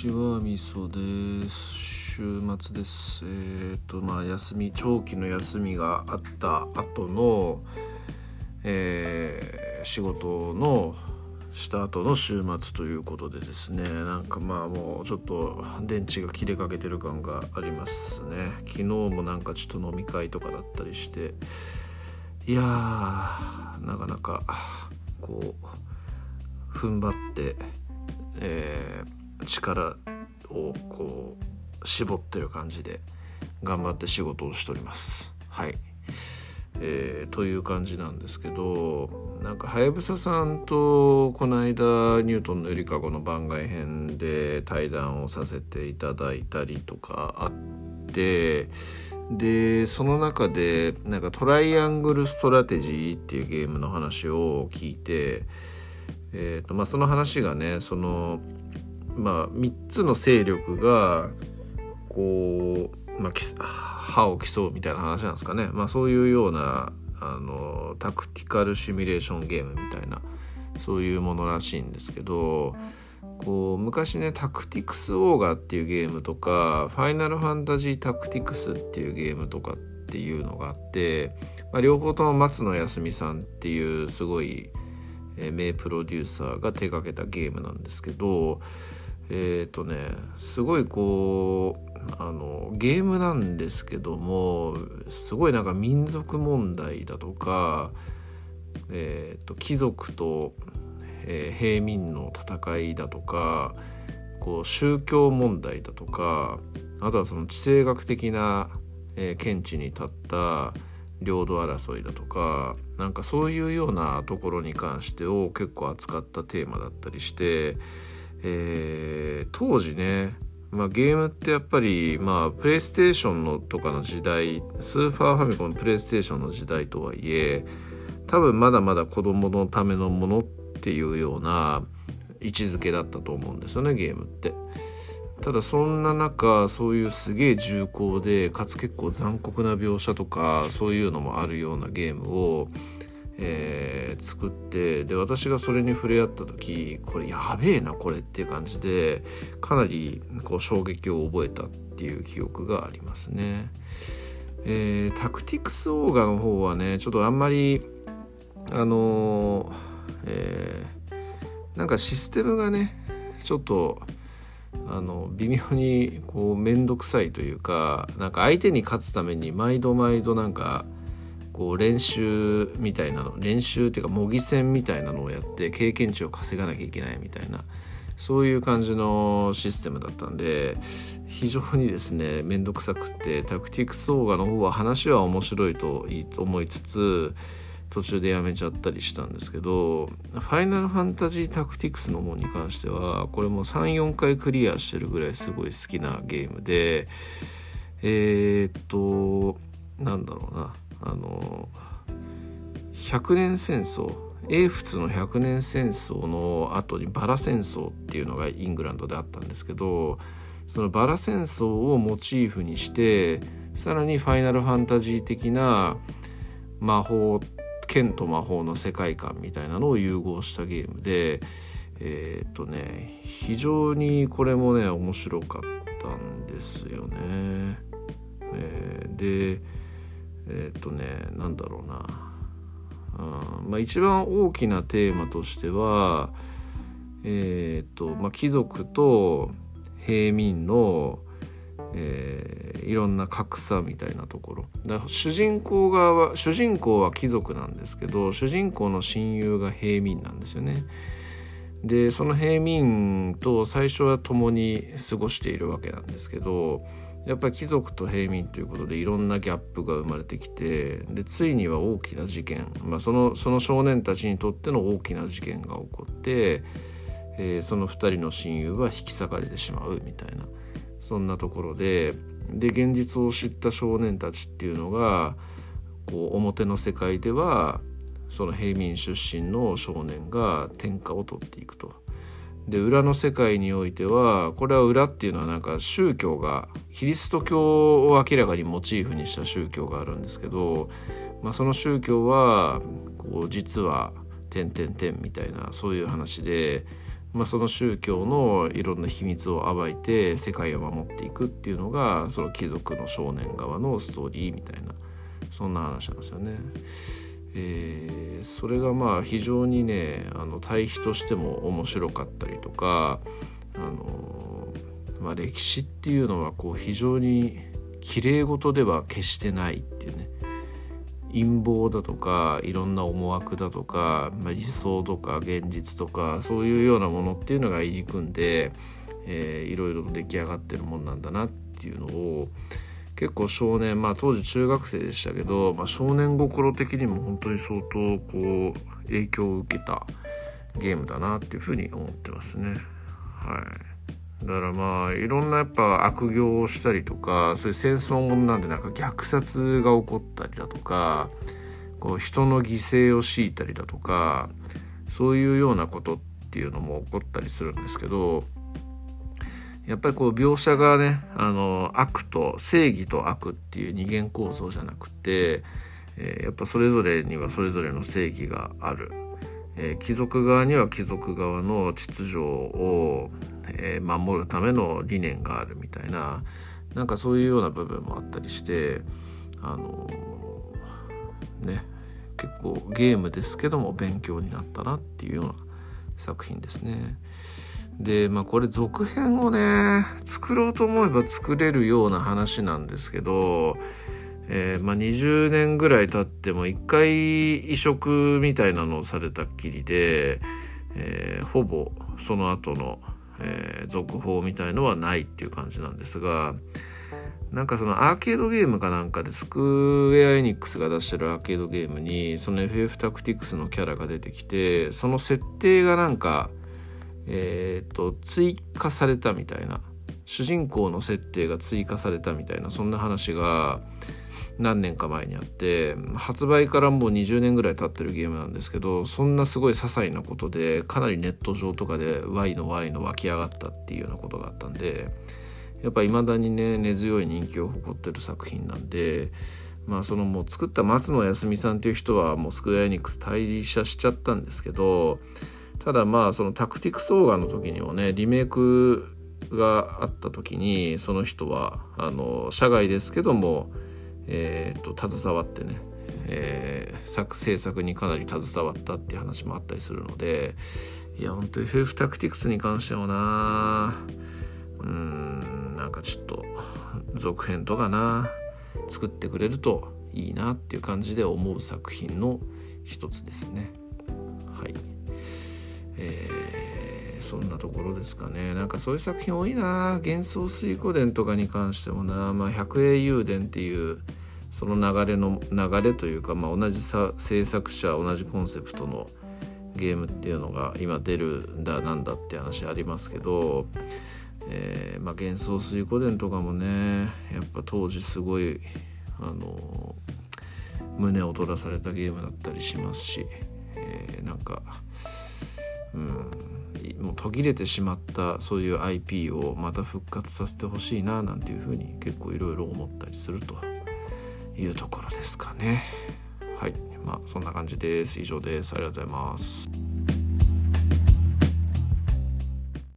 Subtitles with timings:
[0.00, 1.74] ちはみそです
[2.14, 7.60] 週末ですえっ、とまあ休み長期の休みがあった後の、
[8.62, 10.94] えー仕事の
[11.52, 18.52] した後の週末ということでですねなんかまあもうちょっと電池が切れかけてる感がありますね。
[18.66, 21.34] 昨日もなんかちょっと飲み会とかだったりして
[22.46, 24.44] いやーなかなか
[25.20, 25.54] こ
[26.74, 27.56] う踏ん張って、
[28.40, 29.98] えー力
[30.48, 31.36] をこ
[31.82, 33.00] う絞ってる感じで
[33.62, 35.32] 頑張って仕事をしております。
[35.48, 35.78] はい。
[36.80, 47.50] えーという感じなんですけどなんかはやぶささんとこの間ニュートンのゆりかごの番外編で対談をさせていただいたりとかあっ
[48.12, 48.68] て
[49.30, 55.44] でその中でなんかトライアングルストラテジーっていうゲームの話を聞いて、
[56.32, 58.40] えーとまあ、その話がねその、
[59.18, 61.28] まあ、3つの勢力が
[62.08, 70.22] こう、まあ、歯を競うみたいな話なんですかね、まあ、そういうようなあのタクティカルシミュレーションゲームみたいな
[70.78, 72.76] そういうものらしいんですけど
[73.44, 81.32] こう昔ねタクティクスオーガっていうゲームとかファイナルファンタジータクティクスっていうゲームとかっていうのがあって、
[81.72, 84.70] まあ、両方とも松野康美さんっていうすごい
[85.36, 88.60] 名プロデューサーが手掛けたゲームなんですけど
[89.30, 94.76] えっ、とねすごいこうあのゲームなんですけども
[95.10, 97.90] すごいなんか民族問題だとか、
[98.90, 100.54] えー、と貴族と、
[101.24, 103.74] えー平民の戦いだとか
[104.40, 106.58] こう宗教問題だとか
[107.00, 108.70] あとはその地政学的な、
[109.16, 110.72] えー見地に立った
[111.20, 117.76] 領土争いだとかなんかそういうようなところに関してを結構扱ったテーマだったりして、
[118.42, 120.34] えー当時ね、
[120.70, 127.64] まあ、ゲームってやっぱり、まあ、プレイステーションのとかの時代スーパーファミコンプレイステーションの時代とはいえ
[128.26, 131.82] 多分まだまだ子供のためのものっていうような
[132.40, 134.52] 位置づけだったと思うんですよねゲームって。
[135.40, 142.68] ただそんな中そういうすげえ重厚でかつ結構残酷な描写とかそういうのもあるようなゲームを、
[143.38, 149.22] えー作ってで私がそれに触れ合った時これやべえなこれっていう感じで
[149.60, 153.70] かなりこう衝撃を覚えたっていう記憶がありますね。
[154.64, 157.82] えータクティクスオーガの方はねちょっとあんまり
[158.72, 159.72] あの
[160.24, 162.96] えーなんかシステムがね
[163.44, 164.02] ちょっと
[164.88, 170.84] あの微妙にこう面倒くさいというかなんか相手に勝つために毎度毎度なんか
[171.58, 177.64] こう練習みたいなの練習っていうか模擬戦みたいなのをやって経験値を稼がなきゃいけないみたいな
[178.16, 180.76] そういう感じのシステムだったんで
[181.26, 187.34] 非常にですね面倒くさくってタクティクスオーガの方は話は面白いと思いつつ
[187.90, 197.08] 途中でやめちゃったりしたんですけどファイナルファンタジータクティクスの方に関してはこれも34回クリアしてるぐらいすごい好きなゲームで
[198.02, 199.58] えー、っと
[199.98, 201.68] なんだろうなあの
[202.94, 204.14] 100年戦争
[204.48, 210.18] 英仏の100年戦争の後にバラ戦争っていうのがイングランドであったんですけど
[210.66, 213.40] そのバラ戦争をモチーフにして
[213.74, 215.96] さらにファイナルファンタジー的な
[216.80, 217.40] 魔法
[217.86, 221.40] 剣と魔法の世界観みたいなのを融合したゲームで
[222.00, 225.62] えーっとね非常にこれもね面白かっ
[226.00, 227.78] たんですよね。
[228.54, 229.60] えーで
[230.48, 232.06] えーっとねなんだろうな
[233.20, 236.30] あーまあ、一番大きなテーマとしては
[237.24, 239.50] えーっとまあ、貴族と
[240.06, 241.18] 平民の
[241.94, 250.86] えーいろんな格差みたいなところだから主人公側は主人公は貴族なんですけど主人公の親友が平民なんですよね。
[251.84, 256.82] でその平民と最初は共に過ごしているわけなんですけど
[257.26, 266.62] やっぱり貴族と平民ということでいろんなギャップが生まれてきてでついには大きな事件、まあ、そのその少年たちにとっての大きな事件が起こって、
[267.38, 270.44] えーその2人の親友は引き裂かれてしまうみたいな
[271.00, 272.14] そんなところで
[272.50, 275.36] で現実を知った少年たちっていうのが
[276.10, 277.80] こう表の世界では
[278.30, 281.92] その平民出身の少年が天下を取っていくと。
[282.68, 290.90] で裏の世界においてはこれは裏っていうのはなんか宗教がキリスト教を明らかにモチーフにした宗教があるんですけど、
[291.42, 292.82] まあ、その宗教は
[293.16, 294.12] こう実は
[294.50, 296.84] 点々点みたいなそういう話で
[297.32, 304.94] まあ、その宗教のいろんな秘密を暴いて世界を守っていくっていうのがその貴族の少年側のストーリーみたいな
[305.50, 306.56] そんな話なんですよね。
[307.54, 313.20] えー、それがまあ非常にねあの対比としても面白かったりとか、
[313.74, 314.68] あの
[315.20, 317.58] まあ、歴史っていうのはこう非常に
[318.00, 320.28] きれい事では決してないっていうね
[321.32, 328.72] 陰謀だとかいろんな思惑だとか、まあ、理想とか現実とかそういうようなものっていうのが入り組んで、
[329.26, 332.48] えー、いろいろ出来上がってるもんなんだなっていうのを
[333.18, 340.06] 結構少年まあ当時中学生でしたけど、まあ、少年心的にも本当に相当こう影響を受けた
[340.78, 342.68] ゲームだなっていうふうに思ってますね。
[342.68, 343.88] はい
[344.46, 351.28] だからまあいろんなやっぱ悪行をしたりとかそういう戦争もなんでなんか虐殺が起こったりだとか
[351.98, 354.48] こう人の犠牲を強いたりだとか
[355.10, 356.18] そういうようなことっ
[356.52, 358.44] ていうのも起こったりするんですけど
[359.88, 365.64] やっぱりこう描写がねあの悪と正義と悪っていう二元構造じゃなくて、
[366.16, 369.10] えー、やっぱそれぞれにはそれぞれの正義がある、
[369.76, 373.30] えー、貴族側には貴族側の秩序を
[373.70, 376.42] えー、守るための理念があるみたいな
[376.94, 379.02] なんかそういうような部分もあったりして
[379.60, 380.08] あの、
[381.60, 381.84] ね
[382.36, 385.54] 結構ゲームですけども勉強になったなっていうような
[386.16, 387.18] 作品ですね。
[387.98, 393.76] でまあこれ続編をね作ろうと思えば作れるような話なんですけど、
[394.48, 400.40] えー、まあ、20年ぐらい経っても一回移植みたいなのをされたっきりで、
[400.94, 401.92] えー、ほぼ
[402.26, 402.98] その後の
[403.40, 406.54] えー、続報みたいのはないっていう感じなんですが
[407.52, 416.50] なんかそのアーケードゲームかなんかでスクエア・エニックスが出してるアーケードゲームにその FF タクティクスのキャラが出てきてその設定がなんか
[417.28, 419.80] えっ、と追加されたみたいな。
[420.24, 422.70] 主人公の設定が追加されたみたいな。
[422.70, 423.80] そんな話が
[424.58, 435.08] 何年か前にあって発売からもう20年ぐらい経ってるゲームなんですけどそんなすごい些細なことでかなりネット上とかで Y の Y の湧き上がったっていうようなことがあったんで
[435.82, 439.30] やっぱ未だにね根強い人気を誇ってる作品なんで
[439.86, 445.20] まあそのもう作った松野康美さんっていう人はもうスクエアエニックス退社しちゃったんですけど
[445.78, 449.06] ただまあそのタクティクスオーガの時にもねリメイク
[449.50, 453.70] があった時にその人はあの社外ですけども
[454.28, 455.80] えーと、携わってね、
[456.26, 460.54] えー、作制作にかなり携わったっていう話もあったりするので
[461.18, 463.96] いや本当に FF タクティクスに関してもな
[464.80, 466.44] うんなんかちょっと
[467.14, 468.30] 続編とかな
[468.88, 472.38] 作ってくれるといいなっていう感じで思う作品の
[472.84, 473.77] 一つですね。
[477.28, 478.54] そんなところですかね。
[478.54, 480.00] なんかそういう作品多いな。
[480.02, 482.32] 幻想水湖伝とかに関してもな。
[482.32, 483.98] まあ百栄雄伝っていう
[484.50, 489.10] その流れの流れというか、まあ、同じさ制作者同じコンセプトの
[489.76, 493.66] ゲームっていうのが今出るんだなんだって話ありますけど、
[494.48, 498.60] えーまあ、幻想水湖伝とかもねやっぱ当時すごい
[499.20, 499.94] あの
[500.96, 503.26] 胸を取らされたゲームだったりしますし、
[503.76, 504.62] えー、なんか
[505.94, 506.47] うん
[507.18, 513.56] 途切れてしまったそういう IP をまた復活させてほしいななんていうふうに結構いろいろ思ったりすると
[514.56, 515.82] いうところですかね。
[516.60, 516.74] はい。
[517.04, 518.20] まあそんな感じです。
[518.20, 518.72] 以上です。
[518.74, 519.87] ありがとうございます。